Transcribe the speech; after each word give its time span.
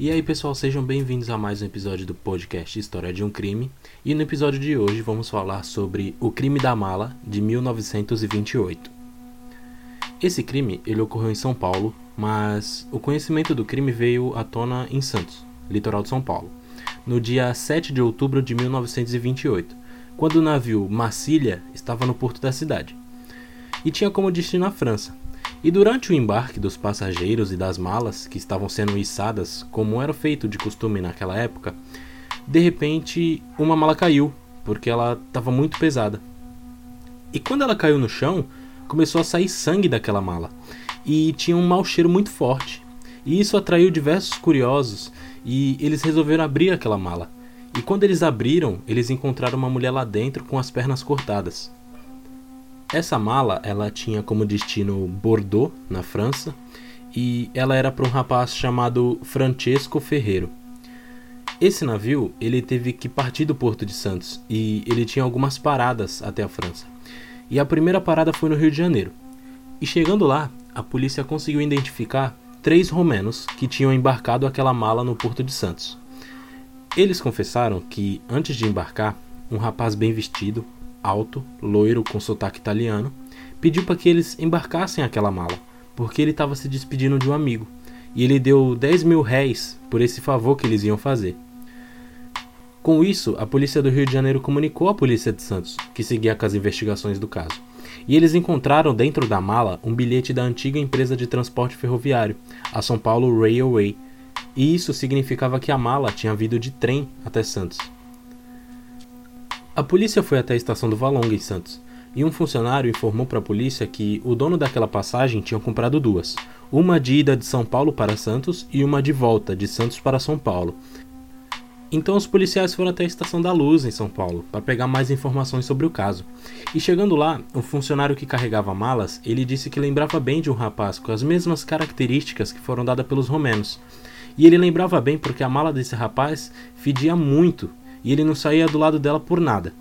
E 0.00 0.12
aí, 0.12 0.22
pessoal, 0.22 0.54
sejam 0.54 0.80
bem-vindos 0.80 1.28
a 1.28 1.36
mais 1.36 1.60
um 1.60 1.66
episódio 1.66 2.06
do 2.06 2.14
podcast 2.14 2.78
História 2.78 3.12
de 3.12 3.24
um 3.24 3.28
Crime. 3.28 3.68
E 4.04 4.14
no 4.14 4.22
episódio 4.22 4.60
de 4.60 4.76
hoje 4.76 5.02
vamos 5.02 5.28
falar 5.28 5.64
sobre 5.64 6.14
o 6.20 6.30
crime 6.30 6.60
da 6.60 6.76
mala 6.76 7.16
de 7.26 7.40
1928. 7.40 8.88
Esse 10.22 10.44
crime 10.44 10.80
ele 10.86 11.00
ocorreu 11.00 11.32
em 11.32 11.34
São 11.34 11.52
Paulo, 11.52 11.92
mas 12.16 12.86
o 12.92 13.00
conhecimento 13.00 13.56
do 13.56 13.64
crime 13.64 13.90
veio 13.90 14.32
à 14.36 14.44
tona 14.44 14.86
em 14.88 15.00
Santos, 15.00 15.44
litoral 15.68 16.04
de 16.04 16.10
São 16.10 16.22
Paulo, 16.22 16.48
no 17.04 17.20
dia 17.20 17.52
7 17.52 17.92
de 17.92 18.00
outubro 18.00 18.40
de 18.40 18.54
1928, 18.54 19.76
quando 20.16 20.36
o 20.36 20.42
navio 20.42 20.88
Marcília 20.88 21.60
estava 21.74 22.06
no 22.06 22.14
porto 22.14 22.40
da 22.40 22.52
cidade 22.52 22.96
e 23.84 23.90
tinha 23.90 24.12
como 24.12 24.30
destino 24.30 24.64
a 24.64 24.70
França. 24.70 25.16
E 25.62 25.72
durante 25.72 26.12
o 26.12 26.14
embarque 26.14 26.60
dos 26.60 26.76
passageiros 26.76 27.50
e 27.50 27.56
das 27.56 27.76
malas 27.76 28.28
que 28.28 28.38
estavam 28.38 28.68
sendo 28.68 28.96
içadas, 28.96 29.66
como 29.72 30.00
era 30.00 30.12
feito 30.12 30.46
de 30.46 30.56
costume 30.56 31.00
naquela 31.00 31.36
época, 31.36 31.74
de 32.46 32.60
repente 32.60 33.42
uma 33.58 33.74
mala 33.74 33.96
caiu, 33.96 34.32
porque 34.64 34.88
ela 34.88 35.18
estava 35.26 35.50
muito 35.50 35.76
pesada. 35.76 36.20
E 37.32 37.40
quando 37.40 37.62
ela 37.62 37.74
caiu 37.74 37.98
no 37.98 38.08
chão, 38.08 38.44
começou 38.86 39.20
a 39.20 39.24
sair 39.24 39.48
sangue 39.48 39.88
daquela 39.88 40.20
mala, 40.20 40.50
e 41.04 41.32
tinha 41.32 41.56
um 41.56 41.66
mau 41.66 41.84
cheiro 41.84 42.08
muito 42.08 42.30
forte. 42.30 42.82
E 43.26 43.40
isso 43.40 43.56
atraiu 43.56 43.90
diversos 43.90 44.34
curiosos, 44.34 45.12
e 45.44 45.76
eles 45.80 46.02
resolveram 46.02 46.44
abrir 46.44 46.70
aquela 46.70 46.96
mala. 46.96 47.30
E 47.76 47.82
quando 47.82 48.04
eles 48.04 48.22
abriram, 48.22 48.78
eles 48.86 49.10
encontraram 49.10 49.58
uma 49.58 49.68
mulher 49.68 49.90
lá 49.90 50.04
dentro 50.04 50.44
com 50.44 50.56
as 50.56 50.70
pernas 50.70 51.02
cortadas. 51.02 51.70
Essa 52.92 53.18
mala, 53.18 53.60
ela 53.64 53.90
tinha 53.90 54.22
como 54.22 54.46
destino 54.46 55.06
Bordeaux, 55.06 55.70
na 55.90 56.02
França, 56.02 56.54
e 57.14 57.50
ela 57.52 57.76
era 57.76 57.92
para 57.92 58.06
um 58.06 58.10
rapaz 58.10 58.56
chamado 58.56 59.18
Francesco 59.22 60.00
Ferreiro. 60.00 60.48
Esse 61.60 61.84
navio, 61.84 62.32
ele 62.40 62.62
teve 62.62 62.94
que 62.94 63.06
partir 63.06 63.44
do 63.44 63.54
Porto 63.54 63.84
de 63.84 63.92
Santos 63.92 64.40
e 64.48 64.82
ele 64.86 65.04
tinha 65.04 65.22
algumas 65.22 65.58
paradas 65.58 66.22
até 66.22 66.42
a 66.42 66.48
França. 66.48 66.86
E 67.50 67.60
a 67.60 67.64
primeira 67.64 68.00
parada 68.00 68.32
foi 68.32 68.48
no 68.48 68.56
Rio 68.56 68.70
de 68.70 68.76
Janeiro. 68.76 69.12
E 69.80 69.86
chegando 69.86 70.24
lá, 70.24 70.50
a 70.74 70.82
polícia 70.82 71.22
conseguiu 71.22 71.60
identificar 71.60 72.38
três 72.62 72.88
romenos 72.88 73.44
que 73.58 73.66
tinham 73.66 73.92
embarcado 73.92 74.46
aquela 74.46 74.72
mala 74.72 75.04
no 75.04 75.14
Porto 75.14 75.42
de 75.42 75.52
Santos. 75.52 75.98
Eles 76.96 77.20
confessaram 77.20 77.80
que, 77.80 78.22
antes 78.30 78.56
de 78.56 78.66
embarcar, 78.66 79.14
um 79.50 79.56
rapaz 79.56 79.94
bem 79.94 80.12
vestido, 80.12 80.64
alto, 81.08 81.42
loiro 81.62 82.04
com 82.04 82.20
sotaque 82.20 82.58
italiano, 82.58 83.12
pediu 83.60 83.84
para 83.84 83.96
que 83.96 84.08
eles 84.08 84.38
embarcassem 84.38 85.02
aquela 85.02 85.30
mala, 85.30 85.58
porque 85.96 86.20
ele 86.20 86.30
estava 86.30 86.54
se 86.54 86.68
despedindo 86.68 87.18
de 87.18 87.28
um 87.28 87.32
amigo, 87.32 87.66
e 88.14 88.22
ele 88.22 88.38
deu 88.38 88.74
10 88.74 89.02
mil 89.04 89.22
réis 89.22 89.78
por 89.90 90.00
esse 90.00 90.20
favor 90.20 90.56
que 90.56 90.66
eles 90.66 90.84
iam 90.84 90.98
fazer. 90.98 91.36
Com 92.82 93.02
isso, 93.04 93.34
a 93.38 93.46
polícia 93.46 93.82
do 93.82 93.90
Rio 93.90 94.06
de 94.06 94.12
Janeiro 94.12 94.40
comunicou 94.40 94.88
à 94.88 94.94
polícia 94.94 95.32
de 95.32 95.42
Santos, 95.42 95.76
que 95.94 96.02
seguia 96.02 96.34
com 96.34 96.46
as 96.46 96.54
investigações 96.54 97.18
do 97.18 97.26
caso. 97.26 97.60
E 98.06 98.16
eles 98.16 98.34
encontraram 98.34 98.94
dentro 98.94 99.26
da 99.26 99.40
mala 99.40 99.78
um 99.84 99.94
bilhete 99.94 100.32
da 100.32 100.42
antiga 100.42 100.78
empresa 100.78 101.16
de 101.16 101.26
transporte 101.26 101.76
ferroviário, 101.76 102.36
a 102.72 102.80
São 102.80 102.98
Paulo 102.98 103.40
Railway, 103.40 103.96
e 104.56 104.74
isso 104.74 104.92
significava 104.94 105.60
que 105.60 105.70
a 105.70 105.78
mala 105.78 106.10
tinha 106.10 106.34
vindo 106.34 106.58
de 106.58 106.70
trem 106.70 107.08
até 107.24 107.42
Santos. 107.42 107.78
A 109.78 109.82
polícia 109.84 110.24
foi 110.24 110.40
até 110.40 110.54
a 110.54 110.56
estação 110.56 110.90
do 110.90 110.96
Valonga 110.96 111.32
em 111.32 111.38
Santos, 111.38 111.80
e 112.12 112.24
um 112.24 112.32
funcionário 112.32 112.90
informou 112.90 113.24
para 113.24 113.38
a 113.38 113.40
polícia 113.40 113.86
que 113.86 114.20
o 114.24 114.34
dono 114.34 114.58
daquela 114.58 114.88
passagem 114.88 115.40
tinha 115.40 115.60
comprado 115.60 116.00
duas, 116.00 116.34
uma 116.72 116.98
de 116.98 117.14
ida 117.14 117.36
de 117.36 117.46
São 117.46 117.64
Paulo 117.64 117.92
para 117.92 118.16
Santos 118.16 118.66
e 118.72 118.82
uma 118.82 119.00
de 119.00 119.12
volta 119.12 119.54
de 119.54 119.68
Santos 119.68 120.00
para 120.00 120.18
São 120.18 120.36
Paulo. 120.36 120.74
Então 121.92 122.16
os 122.16 122.26
policiais 122.26 122.74
foram 122.74 122.90
até 122.90 123.04
a 123.04 123.06
Estação 123.06 123.40
da 123.40 123.52
Luz 123.52 123.84
em 123.84 123.92
São 123.92 124.08
Paulo 124.08 124.44
para 124.50 124.60
pegar 124.60 124.88
mais 124.88 125.12
informações 125.12 125.64
sobre 125.64 125.86
o 125.86 125.90
caso. 125.90 126.24
E 126.74 126.80
chegando 126.80 127.14
lá, 127.14 127.40
o 127.54 127.62
funcionário 127.62 128.16
que 128.16 128.26
carregava 128.26 128.74
malas, 128.74 129.20
ele 129.24 129.44
disse 129.44 129.70
que 129.70 129.78
lembrava 129.78 130.18
bem 130.18 130.40
de 130.40 130.50
um 130.50 130.54
rapaz 130.54 130.98
com 130.98 131.12
as 131.12 131.22
mesmas 131.22 131.62
características 131.62 132.50
que 132.50 132.58
foram 132.58 132.84
dadas 132.84 133.06
pelos 133.06 133.28
romenos. 133.28 133.78
E 134.36 134.44
ele 134.44 134.58
lembrava 134.58 135.00
bem 135.00 135.16
porque 135.16 135.44
a 135.44 135.48
mala 135.48 135.72
desse 135.72 135.94
rapaz 135.94 136.50
fedia 136.74 137.14
muito 137.14 137.70
e 138.02 138.12
ele 138.12 138.24
não 138.24 138.34
saía 138.34 138.66
do 138.66 138.78
lado 138.78 138.98
dela 138.98 139.20
por 139.20 139.40
nada. 139.40 139.72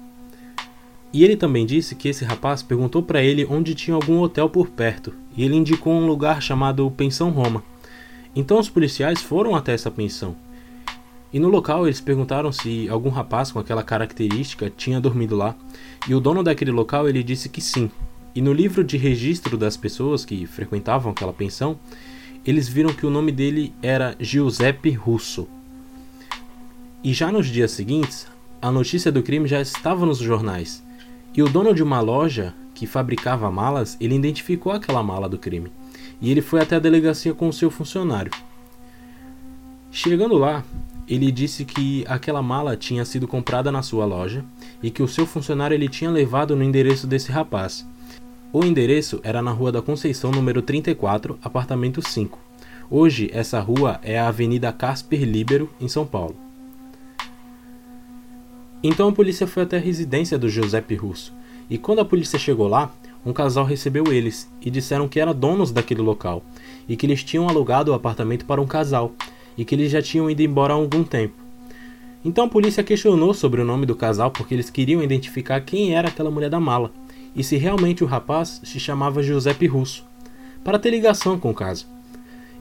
E 1.13 1.23
ele 1.23 1.35
também 1.35 1.65
disse 1.65 1.95
que 1.95 2.09
esse 2.09 2.25
rapaz 2.25 2.61
perguntou 2.61 3.01
para 3.01 3.23
ele 3.23 3.45
onde 3.49 3.73
tinha 3.73 3.95
algum 3.95 4.19
hotel 4.19 4.49
por 4.49 4.67
perto, 4.67 5.13
e 5.35 5.43
ele 5.43 5.55
indicou 5.55 5.93
um 5.93 6.05
lugar 6.05 6.41
chamado 6.41 6.91
Pensão 6.91 7.29
Roma. 7.29 7.63
Então 8.35 8.59
os 8.59 8.69
policiais 8.69 9.21
foram 9.21 9.55
até 9.55 9.73
essa 9.73 9.89
pensão. 9.89 10.35
E 11.31 11.39
no 11.39 11.49
local 11.49 11.85
eles 11.85 11.99
perguntaram 11.99 12.51
se 12.51 12.87
algum 12.89 13.09
rapaz 13.09 13.51
com 13.51 13.59
aquela 13.59 13.83
característica 13.83 14.69
tinha 14.69 14.99
dormido 14.99 15.35
lá, 15.35 15.55
e 16.07 16.13
o 16.13 16.19
dono 16.19 16.43
daquele 16.43 16.71
local 16.71 17.07
ele 17.07 17.23
disse 17.23 17.49
que 17.49 17.61
sim. 17.61 17.89
E 18.35 18.41
no 18.41 18.53
livro 18.53 18.83
de 18.83 18.97
registro 18.97 19.57
das 19.57 19.75
pessoas 19.75 20.23
que 20.23 20.45
frequentavam 20.45 21.11
aquela 21.11 21.33
pensão, 21.33 21.79
eles 22.45 22.67
viram 22.69 22.93
que 22.93 23.05
o 23.05 23.09
nome 23.09 23.31
dele 23.31 23.73
era 23.81 24.15
Giuseppe 24.19 24.91
Russo. 24.91 25.47
E 27.03 27.13
já 27.13 27.31
nos 27.31 27.47
dias 27.47 27.71
seguintes, 27.71 28.27
a 28.61 28.71
notícia 28.71 29.11
do 29.11 29.21
crime 29.21 29.47
já 29.47 29.61
estava 29.61 30.05
nos 30.05 30.17
jornais. 30.17 30.83
E 31.35 31.43
o 31.43 31.49
dono 31.49 31.73
de 31.73 31.83
uma 31.83 31.99
loja 31.99 32.55
que 32.73 32.87
fabricava 32.87 33.51
malas, 33.51 33.95
ele 34.01 34.15
identificou 34.15 34.71
aquela 34.71 35.03
mala 35.03 35.29
do 35.29 35.37
crime. 35.37 35.71
E 36.19 36.31
ele 36.31 36.41
foi 36.41 36.59
até 36.59 36.75
a 36.75 36.79
delegacia 36.79 37.33
com 37.33 37.47
o 37.47 37.53
seu 37.53 37.69
funcionário. 37.69 38.31
Chegando 39.91 40.35
lá, 40.35 40.63
ele 41.07 41.31
disse 41.31 41.63
que 41.63 42.03
aquela 42.07 42.41
mala 42.41 42.75
tinha 42.75 43.05
sido 43.05 43.27
comprada 43.27 43.71
na 43.71 43.81
sua 43.83 44.05
loja 44.05 44.43
e 44.81 44.89
que 44.89 45.03
o 45.03 45.07
seu 45.07 45.25
funcionário 45.25 45.75
ele 45.75 45.87
tinha 45.87 46.09
levado 46.09 46.55
no 46.55 46.63
endereço 46.63 47.05
desse 47.05 47.31
rapaz. 47.31 47.87
O 48.51 48.63
endereço 48.63 49.19
era 49.23 49.41
na 49.41 49.51
Rua 49.51 49.71
da 49.71 49.81
Conceição, 49.81 50.31
número 50.31 50.61
34, 50.61 51.37
apartamento 51.43 52.01
5. 52.01 52.39
Hoje, 52.89 53.29
essa 53.33 53.59
rua 53.59 53.99
é 54.01 54.17
a 54.17 54.27
Avenida 54.27 54.71
Casper 54.71 55.23
Libero, 55.23 55.69
em 55.79 55.87
São 55.87 56.05
Paulo. 56.05 56.46
Então 58.89 59.09
a 59.09 59.11
polícia 59.11 59.45
foi 59.45 59.63
até 59.63 59.75
a 59.75 59.81
residência 59.81 60.37
do 60.37 60.47
Giuseppe 60.47 60.95
Russo, 60.95 61.33
e 61.69 61.77
quando 61.77 61.99
a 61.99 62.05
polícia 62.05 62.39
chegou 62.39 62.69
lá, 62.69 62.89
um 63.25 63.33
casal 63.33 63.65
recebeu 63.65 64.13
eles 64.13 64.49
e 64.61 64.71
disseram 64.71 65.09
que 65.09 65.19
eram 65.19 65.35
donos 65.35 65.73
daquele 65.73 66.01
local 66.01 66.41
e 66.87 66.95
que 66.95 67.05
eles 67.05 67.21
tinham 67.21 67.49
alugado 67.49 67.91
o 67.91 67.93
apartamento 67.93 68.45
para 68.45 68.61
um 68.61 68.65
casal 68.65 69.11
e 69.57 69.65
que 69.65 69.75
eles 69.75 69.91
já 69.91 70.01
tinham 70.01 70.29
ido 70.29 70.41
embora 70.41 70.73
há 70.73 70.77
algum 70.77 71.03
tempo. 71.03 71.35
Então 72.23 72.45
a 72.45 72.47
polícia 72.47 72.81
questionou 72.81 73.33
sobre 73.33 73.59
o 73.59 73.65
nome 73.65 73.85
do 73.85 73.93
casal 73.93 74.31
porque 74.31 74.53
eles 74.53 74.69
queriam 74.69 75.03
identificar 75.03 75.59
quem 75.59 75.93
era 75.93 76.07
aquela 76.07 76.31
mulher 76.31 76.49
da 76.49 76.57
mala 76.61 76.89
e 77.35 77.43
se 77.43 77.57
realmente 77.57 78.05
o 78.05 78.07
rapaz 78.07 78.61
se 78.63 78.79
chamava 78.79 79.21
Giuseppe 79.21 79.67
Russo, 79.67 80.05
para 80.63 80.79
ter 80.79 80.91
ligação 80.91 81.37
com 81.37 81.49
o 81.49 81.53
caso. 81.53 81.85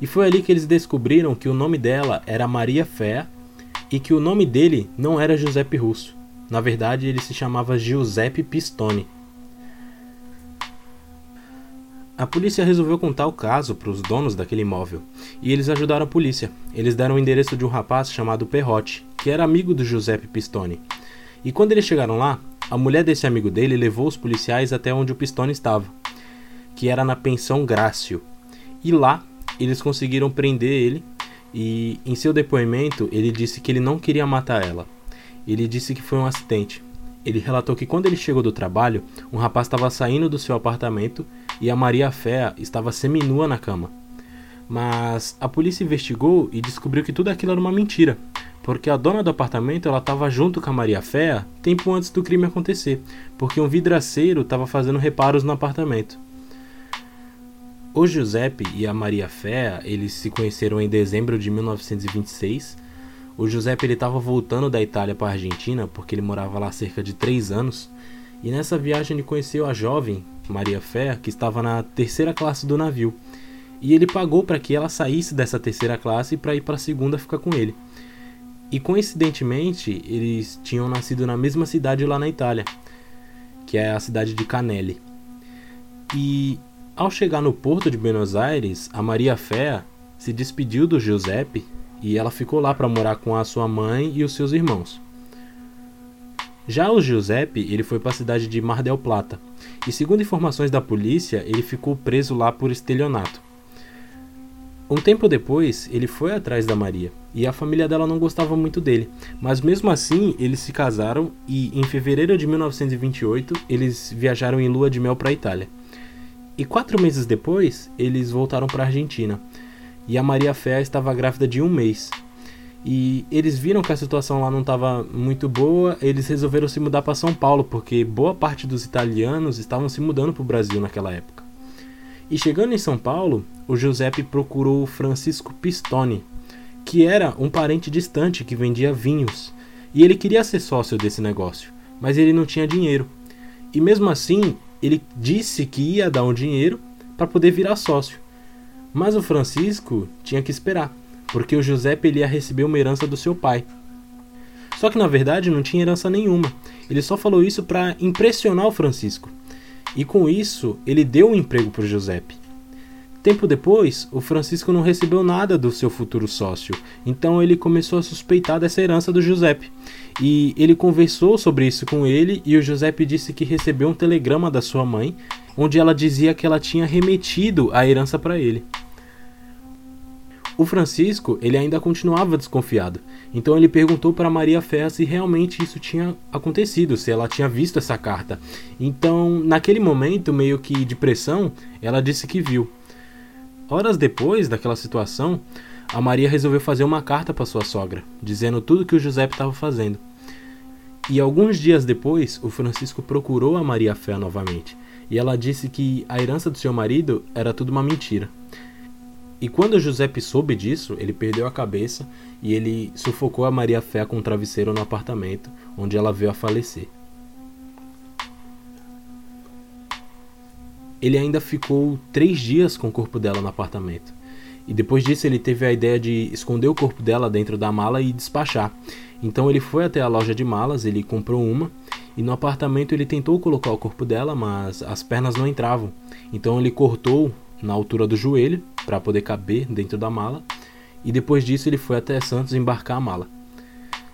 E 0.01 0.09
foi 0.09 0.27
ali 0.27 0.43
que 0.43 0.51
eles 0.51 0.67
descobriram 0.67 1.37
que 1.37 1.49
o 1.49 1.55
nome 1.55 1.79
dela 1.79 2.21
era 2.27 2.49
Maria 2.49 2.85
Fé 2.85 3.29
e 3.93 4.01
que 4.01 4.13
o 4.13 4.19
nome 4.19 4.45
dele 4.45 4.91
não 4.99 5.21
era 5.21 5.37
Giuseppe 5.37 5.77
Russo. 5.77 6.16
Na 6.49 6.61
verdade, 6.61 7.07
ele 7.07 7.21
se 7.21 7.35
chamava 7.35 7.79
Giuseppe 7.79 8.43
Pistone. 8.43 9.07
A 12.19 12.27
polícia 12.27 12.65
resolveu 12.65 12.99
contar 12.99 13.27
o 13.27 13.33
caso 13.33 13.75
para 13.75 13.91
os 13.91 14.01
donos 14.01 14.35
daquele 14.35 14.63
imóvel 14.63 15.03
e 15.43 15.53
eles 15.53 15.69
ajudaram 15.69 16.05
a 16.05 16.09
polícia. 16.09 16.51
Eles 16.73 16.95
deram 16.95 17.17
o 17.17 17.19
endereço 17.19 17.57
de 17.57 17.65
um 17.65 17.69
rapaz 17.69 18.11
chamado 18.11 18.47
Perrotti, 18.47 19.05
que 19.19 19.29
era 19.29 19.45
amigo 19.45 19.75
do 19.75 19.85
Giuseppe 19.85 20.27
Pistone. 20.27 20.81
E 21.45 21.53
quando 21.53 21.73
eles 21.73 21.85
chegaram 21.85 22.17
lá, 22.17 22.41
a 22.71 22.79
mulher 22.79 23.05
desse 23.05 23.27
amigo 23.27 23.51
dele 23.51 23.77
levou 23.77 24.09
os 24.09 24.17
policiais 24.17 24.73
até 24.73 24.95
onde 24.95 25.13
o 25.13 25.15
Pistone 25.15 25.53
estava, 25.53 25.85
que 26.75 26.89
era 26.89 27.05
na 27.05 27.15
pensão 27.15 27.67
Grácio. 27.67 28.23
E 28.83 28.93
lá 28.93 29.23
eles 29.61 29.83
conseguiram 29.83 30.31
prender 30.31 30.73
ele 30.73 31.05
e 31.53 32.01
em 32.07 32.15
seu 32.15 32.33
depoimento 32.33 33.11
ele 33.13 33.31
disse 33.31 33.61
que 33.61 33.71
ele 33.71 33.81
não 33.81 33.99
queria 33.99 34.27
matar 34.27 34.65
ela. 34.65 34.87
Ele 35.47 35.69
disse 35.69 35.95
que 35.95 36.03
foi 36.03 36.19
um 36.19 36.27
acidente. 36.27 36.83
Ele 37.25 37.39
relatou 37.39 37.75
que 37.75 37.87
quando 37.87 38.07
ele 38.07 38.17
chegou 38.17 38.43
do 38.43 38.53
trabalho, 38.53 39.03
um 39.33 39.37
rapaz 39.37 39.67
estava 39.67 39.91
saindo 39.91 40.29
do 40.29 40.39
seu 40.39 40.55
apartamento 40.55 41.27
e 41.61 41.71
a 41.71 41.77
Maria 41.77 42.11
Fé 42.11 42.55
estava 42.57 42.93
seminua 42.93 43.49
na 43.49 43.59
cama. 43.59 43.91
Mas 44.69 45.37
a 45.41 45.49
polícia 45.49 45.85
investigou 45.85 46.49
e 46.53 46.61
descobriu 46.61 47.05
que 47.05 47.13
tudo 47.13 47.29
aquilo 47.29 47.53
era 47.53 47.61
uma 47.61 47.73
mentira, 47.73 48.19
porque 48.63 48.91
a 48.91 48.97
dona 48.97 49.23
do 49.23 49.31
apartamento 49.31 49.89
ela 49.89 49.99
estava 49.99 50.29
junto 50.29 50.61
com 50.61 50.71
a 50.71 50.73
Maria 50.73 51.01
Fé 51.01 51.45
tempo 51.63 51.93
antes 51.93 52.11
do 52.11 52.23
crime 52.23 52.47
acontecer, 52.47 53.01
porque 53.39 53.61
um 53.61 53.69
vidraceiro 53.69 54.43
estava 54.43 54.67
fazendo 54.67 54.99
reparos 54.99 55.45
no 55.45 55.53
apartamento. 55.53 56.19
O 57.95 58.07
Giuseppe 58.07 58.67
e 58.75 58.87
a 58.87 58.93
Maria 58.93 59.29
Fé, 59.29 59.81
eles 59.83 60.13
se 60.13 60.29
conheceram 60.29 60.81
em 60.81 60.89
dezembro 60.89 61.39
de 61.39 61.51
1926. 61.51 62.77
O 63.39 63.47
Giuseppe 63.47 63.87
estava 63.87 64.19
voltando 64.19 64.71
da 64.71 64.81
Itália 64.81 65.15
para 65.15 65.29
a 65.29 65.33
Argentina, 65.33 65.87
porque 65.87 66.15
ele 66.15 66.23
morava 66.23 66.59
lá 66.59 66.73
cerca 66.73 67.03
de 67.03 67.13
três 67.13 67.53
anos. 67.53 67.91
E 68.43 68.51
nessa 68.51 68.79
viagem 68.79 69.17
ele 69.17 69.23
conheceu 69.23 69.67
a 69.67 69.75
jovem 69.75 70.25
Maria 70.49 70.81
Fé, 70.81 71.19
que 71.21 71.29
estava 71.29 71.63
na 71.63 71.83
terceira 71.83 72.33
classe 72.33 72.67
do 72.67 72.79
navio. 72.79 73.15
e 73.79 73.93
ele 73.93 74.07
pagou 74.07 74.43
para 74.43 74.59
que 74.59 74.75
ela 74.75 74.89
saísse 74.89 75.35
dessa 75.35 75.61
terceira 75.61 75.99
classe 75.99 76.35
para 76.35 76.55
ir 76.55 76.63
para 76.63 76.77
a 76.77 76.79
segunda 76.79 77.19
ficar 77.19 77.39
com 77.39 77.55
ele. 77.55 77.75
E 78.71 78.81
coincidentemente, 78.81 80.03
eles 80.07 80.59
tinham 80.65 80.89
nascido 80.89 81.27
na 81.27 81.37
mesma 81.37 81.67
cidade 81.67 82.05
lá 82.07 82.19
na 82.19 82.27
Itália, 82.27 82.65
que 83.67 83.77
é 83.77 83.91
a 83.91 84.01
cidade 84.01 84.33
de 84.33 84.45
Canelli. 84.47 84.99
E 86.17 86.59
ao 86.97 87.11
chegar 87.11 87.43
no 87.43 87.53
porto 87.53 87.91
de 87.91 87.99
Buenos 87.99 88.35
Aires, 88.35 88.89
a 88.95 89.03
Maria 89.03 89.37
Fé 89.37 89.85
se 90.17 90.33
despediu 90.33 90.87
do 90.87 90.99
Giuseppe 90.99 91.63
e 92.03 92.19
ela 92.19 92.31
ficou 92.31 92.61
lá 92.61 92.75
para 92.75 92.89
morar 92.89 93.17
com 93.17 93.35
a 93.35 93.45
sua 93.45 93.67
mãe 93.67 94.13
e 94.15 94.25
os 94.25 94.35
seus 94.35 94.53
irmãos. 94.53 95.01
Já 96.69 96.91
o 96.91 97.01
Giuseppe, 97.01 97.61
ele 97.73 97.83
foi 97.83 98.01
para 98.01 98.11
a 98.11 98.15
cidade 98.15 98.49
de 98.49 98.61
Mar 98.61 98.83
del 98.83 98.99
Plata, 98.99 99.41
e 99.87 99.93
segundo 99.93 100.23
informações 100.23 100.71
da 100.71 100.81
polícia, 100.81 101.45
ele 101.47 101.63
ficou 101.63 101.97
preso 101.97 102.35
lá 102.35 102.51
por 102.51 102.73
estelionato. 102.73 103.41
Um 104.89 104.97
tempo 104.97 105.29
depois, 105.29 105.89
ele 105.93 106.07
foi 106.07 106.33
atrás 106.33 106.65
da 106.65 106.77
Maria 106.77 107.11
e 107.35 107.45
a 107.45 107.53
família 107.53 107.89
dela 107.89 108.07
não 108.07 108.21
gostava 108.21 108.57
muito 108.57 108.81
dele, 108.81 109.11
mas 109.41 109.61
mesmo 109.61 109.91
assim 109.91 110.37
eles 110.39 110.61
se 110.61 110.73
casaram 110.73 111.33
e 111.47 111.77
em 111.77 111.83
fevereiro 111.83 112.39
de 112.39 112.47
1928 112.47 113.53
eles 113.69 114.15
viajaram 114.17 114.61
em 114.61 114.69
lua 114.69 114.89
de 114.89 115.01
mel 115.01 115.17
para 115.17 115.31
a 115.31 115.33
Itália. 115.33 115.69
E 116.57 116.65
quatro 116.65 117.03
meses 117.03 117.27
depois 117.27 117.91
eles 117.99 118.31
voltaram 118.31 118.69
para 118.69 118.85
a 118.85 118.87
Argentina 118.87 119.41
e 120.09 120.17
a 120.17 120.23
Maria 120.23 120.55
Fé 120.55 120.81
estava 120.81 121.13
grávida 121.15 121.47
de 121.47 121.61
um 121.61 121.69
mês. 121.69 122.11
E 122.85 123.25
eles 123.31 123.59
viram 123.59 123.83
que 123.83 123.93
a 123.93 123.97
situação 123.97 124.41
lá 124.41 124.51
não 124.51 124.61
estava 124.61 125.03
muito 125.03 125.49
boa, 125.49 125.99
eles 126.01 126.29
resolveram 126.29 126.69
se 126.69 126.79
mudar 126.79 127.03
para 127.03 127.15
São 127.15 127.35
Paulo 127.35 127.65
porque 127.65 128.05
boa 128.05 128.35
parte 128.35 128.67
dos 128.67 128.85
italianos 128.85 129.59
estavam 129.59 129.89
se 129.89 130.01
mudando 130.01 130.33
para 130.33 130.43
o 130.43 130.45
Brasil 130.45 130.81
naquela 130.81 131.13
época. 131.13 131.43
E 132.31 132.39
chegando 132.39 132.75
em 132.75 132.79
São 132.79 132.97
Paulo, 132.97 133.45
o 133.67 133.77
Giuseppe 133.77 134.23
procurou 134.23 134.87
Francisco 134.87 135.53
Pistone, 135.55 136.25
que 136.85 137.05
era 137.05 137.35
um 137.39 137.49
parente 137.49 137.91
distante 137.91 138.45
que 138.45 138.55
vendia 138.55 138.93
vinhos, 138.93 139.53
e 139.93 140.05
ele 140.05 140.15
queria 140.15 140.45
ser 140.45 140.61
sócio 140.61 140.97
desse 140.97 141.21
negócio, 141.21 141.73
mas 142.01 142.17
ele 142.17 142.33
não 142.33 142.47
tinha 142.47 142.69
dinheiro. 142.69 143.09
E 143.75 143.81
mesmo 143.81 144.09
assim, 144.09 144.57
ele 144.81 145.03
disse 145.17 145.67
que 145.67 145.83
ia 145.83 146.11
dar 146.11 146.23
um 146.23 146.35
dinheiro 146.35 146.81
para 147.17 147.27
poder 147.27 147.51
virar 147.51 147.75
sócio. 147.77 148.19
Mas 148.97 149.15
o 149.15 149.23
Francisco 149.23 150.09
tinha 150.25 150.41
que 150.41 150.51
esperar, 150.51 150.91
porque 151.27 151.55
o 151.55 151.63
Giuseppe 151.63 152.09
ia 152.09 152.27
receber 152.27 152.65
uma 152.65 152.79
herança 152.79 153.07
do 153.07 153.15
seu 153.15 153.35
pai. 153.35 153.63
Só 154.79 154.89
que 154.89 154.97
na 154.97 155.07
verdade 155.07 155.51
não 155.51 155.63
tinha 155.63 155.83
herança 155.83 156.09
nenhuma. 156.09 156.51
Ele 156.89 157.03
só 157.03 157.15
falou 157.15 157.45
isso 157.45 157.63
para 157.63 157.95
impressionar 158.01 158.67
o 158.67 158.73
Francisco. 158.73 159.29
E 159.95 160.03
com 160.03 160.31
isso, 160.31 160.79
ele 160.87 161.05
deu 161.05 161.29
um 161.29 161.35
emprego 161.35 161.71
para 161.71 161.83
o 161.83 161.87
Giuseppe. 161.87 162.37
Tempo 163.23 163.47
depois, 163.47 164.09
o 164.11 164.23
Francisco 164.23 164.73
não 164.73 164.81
recebeu 164.81 165.23
nada 165.23 165.59
do 165.59 165.71
seu 165.71 165.91
futuro 165.91 166.27
sócio, 166.27 166.75
então 167.05 167.43
ele 167.43 167.55
começou 167.55 167.99
a 167.99 168.03
suspeitar 168.03 168.59
dessa 168.59 168.81
herança 168.81 169.13
do 169.13 169.21
Giuseppe. 169.21 169.71
E 170.23 170.55
ele 170.57 170.75
conversou 170.75 171.37
sobre 171.37 171.67
isso 171.67 171.85
com 171.85 172.07
ele 172.07 172.41
e 172.47 172.57
o 172.57 172.63
Giuseppe 172.63 173.05
disse 173.05 173.35
que 173.35 173.45
recebeu 173.45 173.91
um 173.91 173.95
telegrama 173.95 174.51
da 174.51 174.63
sua 174.63 174.87
mãe, 174.87 175.15
onde 175.55 175.79
ela 175.79 175.95
dizia 175.95 176.33
que 176.33 176.47
ela 176.47 176.59
tinha 176.59 176.87
remetido 176.87 177.69
a 177.75 177.87
herança 177.87 178.19
para 178.19 178.39
ele. 178.39 178.65
O 180.59 180.65
Francisco, 180.65 181.39
ele 181.43 181.57
ainda 181.57 181.79
continuava 181.79 182.39
desconfiado. 182.39 182.99
Então 183.33 183.57
ele 183.57 183.69
perguntou 183.69 184.13
para 184.13 184.31
Maria 184.31 184.63
Fé 184.63 184.89
se 184.89 185.05
realmente 185.05 185.63
isso 185.63 185.79
tinha 185.79 186.17
acontecido, 186.33 186.97
se 186.97 187.11
ela 187.11 187.29
tinha 187.29 187.49
visto 187.49 187.79
essa 187.79 187.99
carta. 187.99 188.41
Então, 188.81 189.39
naquele 189.41 189.79
momento, 189.79 190.33
meio 190.33 190.59
que 190.59 190.85
de 190.85 190.97
pressão, 190.97 191.53
ela 191.83 192.01
disse 192.01 192.27
que 192.27 192.41
viu. 192.41 192.71
Horas 193.69 193.99
depois 193.99 194.49
daquela 194.49 194.77
situação, 194.77 195.41
a 195.93 196.01
Maria 196.01 196.29
resolveu 196.29 196.61
fazer 196.61 196.85
uma 196.85 197.03
carta 197.03 197.35
para 197.35 197.45
sua 197.45 197.63
sogra, 197.63 198.03
dizendo 198.23 198.61
tudo 198.61 198.87
que 198.87 198.97
o 198.97 198.99
Giuseppe 198.99 199.35
estava 199.35 199.53
fazendo. 199.53 199.99
E 201.11 201.21
alguns 201.21 201.59
dias 201.59 201.85
depois, 201.85 202.41
o 202.43 202.49
Francisco 202.49 203.03
procurou 203.03 203.57
a 203.57 203.63
Maria 203.63 203.95
Fé 203.95 204.17
novamente, 204.17 204.77
e 205.11 205.19
ela 205.19 205.37
disse 205.37 205.69
que 205.69 206.05
a 206.09 206.21
herança 206.21 206.51
do 206.51 206.59
seu 206.59 206.73
marido 206.73 207.25
era 207.35 207.53
tudo 207.53 207.71
uma 207.71 207.83
mentira. 207.83 208.29
E 209.41 209.49
quando 209.49 209.79
Giuseppe 209.79 210.21
soube 210.21 210.55
disso, 210.55 210.97
ele 210.99 211.13
perdeu 211.13 211.47
a 211.47 211.51
cabeça 211.51 212.09
e 212.43 212.55
ele 212.55 212.91
sufocou 212.95 213.45
a 213.45 213.51
Maria 213.51 213.83
Fé 213.83 214.05
com 214.05 214.17
um 214.17 214.23
travesseiro 214.23 214.73
no 214.73 214.81
apartamento, 214.81 215.51
onde 215.77 215.97
ela 215.97 216.13
veio 216.13 216.31
a 216.31 216.35
falecer. 216.35 216.89
Ele 221.03 221.19
ainda 221.19 221.41
ficou 221.41 221.99
três 222.11 222.41
dias 222.41 222.77
com 222.79 222.89
o 222.89 222.93
corpo 222.93 223.19
dela 223.19 223.43
no 223.43 223.49
apartamento. 223.49 224.15
E 224.67 224.73
depois 224.73 225.05
disso 225.05 225.27
ele 225.27 225.39
teve 225.39 225.65
a 225.65 225.73
ideia 225.73 226.01
de 226.01 226.31
esconder 226.33 226.69
o 226.69 226.75
corpo 226.75 227.03
dela 227.03 227.31
dentro 227.31 227.59
da 227.59 227.71
mala 227.71 228.01
e 228.01 228.13
despachar. 228.13 228.73
Então 229.23 229.49
ele 229.49 229.61
foi 229.61 229.85
até 229.85 230.01
a 230.01 230.09
loja 230.09 230.35
de 230.35 230.45
malas, 230.45 230.85
ele 230.85 231.03
comprou 231.03 231.45
uma 231.45 231.71
e 232.17 232.23
no 232.23 232.33
apartamento 232.33 232.93
ele 232.93 233.07
tentou 233.07 233.39
colocar 233.39 233.71
o 233.71 233.79
corpo 233.79 234.05
dela, 234.05 234.35
mas 234.35 234.83
as 234.83 235.03
pernas 235.03 235.37
não 235.37 235.47
entravam. 235.47 235.93
Então 236.33 236.59
ele 236.59 236.71
cortou 236.71 237.33
na 237.63 237.73
altura 237.73 238.07
do 238.07 238.17
joelho 238.17 238.63
para 238.85 239.01
poder 239.01 239.23
caber 239.23 239.67
dentro 239.67 239.97
da 239.99 240.11
mala. 240.11 240.43
E 241.05 241.13
depois 241.13 241.45
disso 241.45 241.69
ele 241.69 241.77
foi 241.77 241.97
até 241.97 242.21
Santos 242.21 242.53
embarcar 242.53 242.97
a 242.97 243.01
mala. 243.01 243.29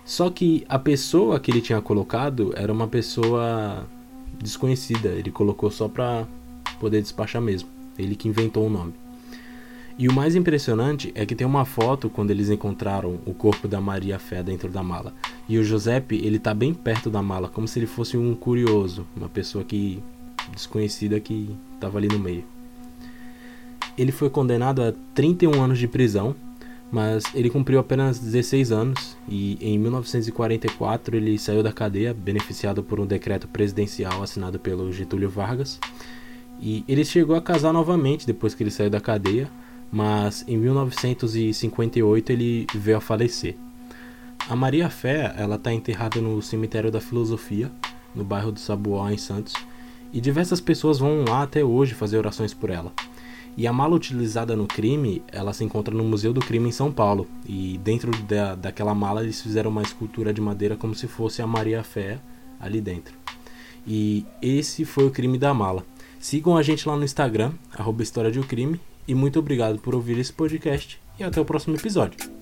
Só 0.05 0.29
que 0.29 0.65
a 0.67 0.77
pessoa 0.77 1.39
que 1.39 1.49
ele 1.49 1.61
tinha 1.61 1.81
colocado 1.81 2.53
era 2.55 2.71
uma 2.71 2.87
pessoa 2.87 3.87
desconhecida. 4.41 5.09
Ele 5.09 5.31
colocou 5.31 5.71
só 5.71 5.87
para 5.87 6.27
poder 6.79 7.01
despachar 7.01 7.41
mesmo. 7.41 7.69
Ele 7.97 8.15
que 8.15 8.27
inventou 8.27 8.67
o 8.67 8.69
nome. 8.69 8.93
E 9.97 10.07
o 10.07 10.13
mais 10.13 10.35
impressionante 10.35 11.11
é 11.13 11.25
que 11.25 11.35
tem 11.35 11.45
uma 11.45 11.65
foto 11.65 12.09
quando 12.09 12.31
eles 12.31 12.49
encontraram 12.49 13.19
o 13.25 13.33
corpo 13.33 13.67
da 13.67 13.79
Maria 13.79 14.17
Fé 14.17 14.41
dentro 14.41 14.69
da 14.69 14.81
mala. 14.81 15.13
E 15.47 15.57
o 15.57 15.63
Giuseppe, 15.63 16.15
ele 16.15 16.39
tá 16.39 16.53
bem 16.53 16.73
perto 16.73 17.11
da 17.11 17.21
mala, 17.21 17.47
como 17.47 17.67
se 17.67 17.77
ele 17.77 17.85
fosse 17.85 18.17
um 18.17 18.33
curioso, 18.33 19.05
uma 19.15 19.29
pessoa 19.29 19.63
que 19.63 20.01
desconhecida 20.51 21.19
que 21.19 21.55
estava 21.75 21.99
ali 21.99 22.07
no 22.07 22.17
meio. 22.17 22.43
Ele 23.97 24.11
foi 24.11 24.29
condenado 24.29 24.81
a 24.81 24.93
31 25.13 25.61
anos 25.61 25.77
de 25.77 25.87
prisão, 25.87 26.35
mas 26.91 27.23
ele 27.33 27.49
cumpriu 27.49 27.79
apenas 27.79 28.19
16 28.19 28.71
anos 28.71 29.17
e 29.27 29.57
em 29.59 29.79
1944 29.79 31.15
ele 31.15 31.37
saiu 31.37 31.63
da 31.63 31.71
cadeia, 31.71 32.13
beneficiado 32.13 32.83
por 32.83 32.99
um 32.99 33.05
decreto 33.05 33.47
presidencial 33.47 34.21
assinado 34.21 34.59
pelo 34.59 34.91
Getúlio 34.91 35.29
Vargas. 35.29 35.79
E 36.61 36.83
ele 36.87 37.03
chegou 37.03 37.35
a 37.35 37.41
casar 37.41 37.73
novamente 37.73 38.27
depois 38.27 38.53
que 38.53 38.63
ele 38.63 38.71
saiu 38.71 38.89
da 38.89 39.01
cadeia, 39.01 39.49
mas 39.91 40.45
em 40.47 40.57
1958 40.57 42.31
ele 42.31 42.67
veio 42.75 42.97
a 42.97 43.01
falecer. 43.01 43.55
A 44.49 44.55
Maria 44.55 44.89
Fé, 44.89 45.33
ela 45.37 45.55
está 45.55 45.73
enterrada 45.73 46.19
no 46.19 46.41
cemitério 46.41 46.91
da 46.91 46.99
Filosofia, 46.99 47.71
no 48.13 48.23
bairro 48.23 48.51
do 48.51 48.59
Sabuó, 48.59 49.09
em 49.09 49.17
Santos, 49.17 49.53
e 50.11 50.21
diversas 50.21 50.61
pessoas 50.61 50.99
vão 50.99 51.25
lá 51.27 51.43
até 51.43 51.63
hoje 51.63 51.93
fazer 51.93 52.17
orações 52.17 52.53
por 52.53 52.69
ela. 52.69 52.91
E 53.55 53.67
a 53.67 53.73
mala 53.73 53.95
utilizada 53.95 54.55
no 54.55 54.67
crime, 54.67 55.21
ela 55.31 55.53
se 55.53 55.63
encontra 55.63 55.93
no 55.93 56.03
Museu 56.03 56.33
do 56.33 56.39
Crime 56.39 56.69
em 56.69 56.71
São 56.71 56.91
Paulo. 56.91 57.27
E 57.47 57.79
dentro 57.83 58.11
da, 58.23 58.55
daquela 58.55 58.95
mala 58.95 59.21
eles 59.21 59.41
fizeram 59.41 59.69
uma 59.69 59.83
escultura 59.83 60.33
de 60.33 60.41
madeira 60.41 60.75
como 60.75 60.95
se 60.95 61.07
fosse 61.07 61.41
a 61.41 61.47
Maria 61.47 61.83
Fé 61.83 62.19
ali 62.59 62.81
dentro. 62.81 63.13
E 63.85 64.25
esse 64.41 64.85
foi 64.85 65.05
o 65.05 65.11
crime 65.11 65.37
da 65.37 65.53
mala. 65.53 65.85
Sigam 66.19 66.55
a 66.55 66.63
gente 66.63 66.87
lá 66.87 66.95
no 66.95 67.03
Instagram, 67.03 67.51
arroba 67.73 68.01
História 68.01 68.31
de 68.31 68.39
um 68.39 68.43
Crime. 68.43 68.79
E 69.07 69.13
muito 69.13 69.37
obrigado 69.37 69.77
por 69.79 69.93
ouvir 69.93 70.17
esse 70.17 70.31
podcast. 70.31 70.99
E 71.19 71.23
até 71.23 71.39
o 71.39 71.45
próximo 71.45 71.75
episódio. 71.75 72.32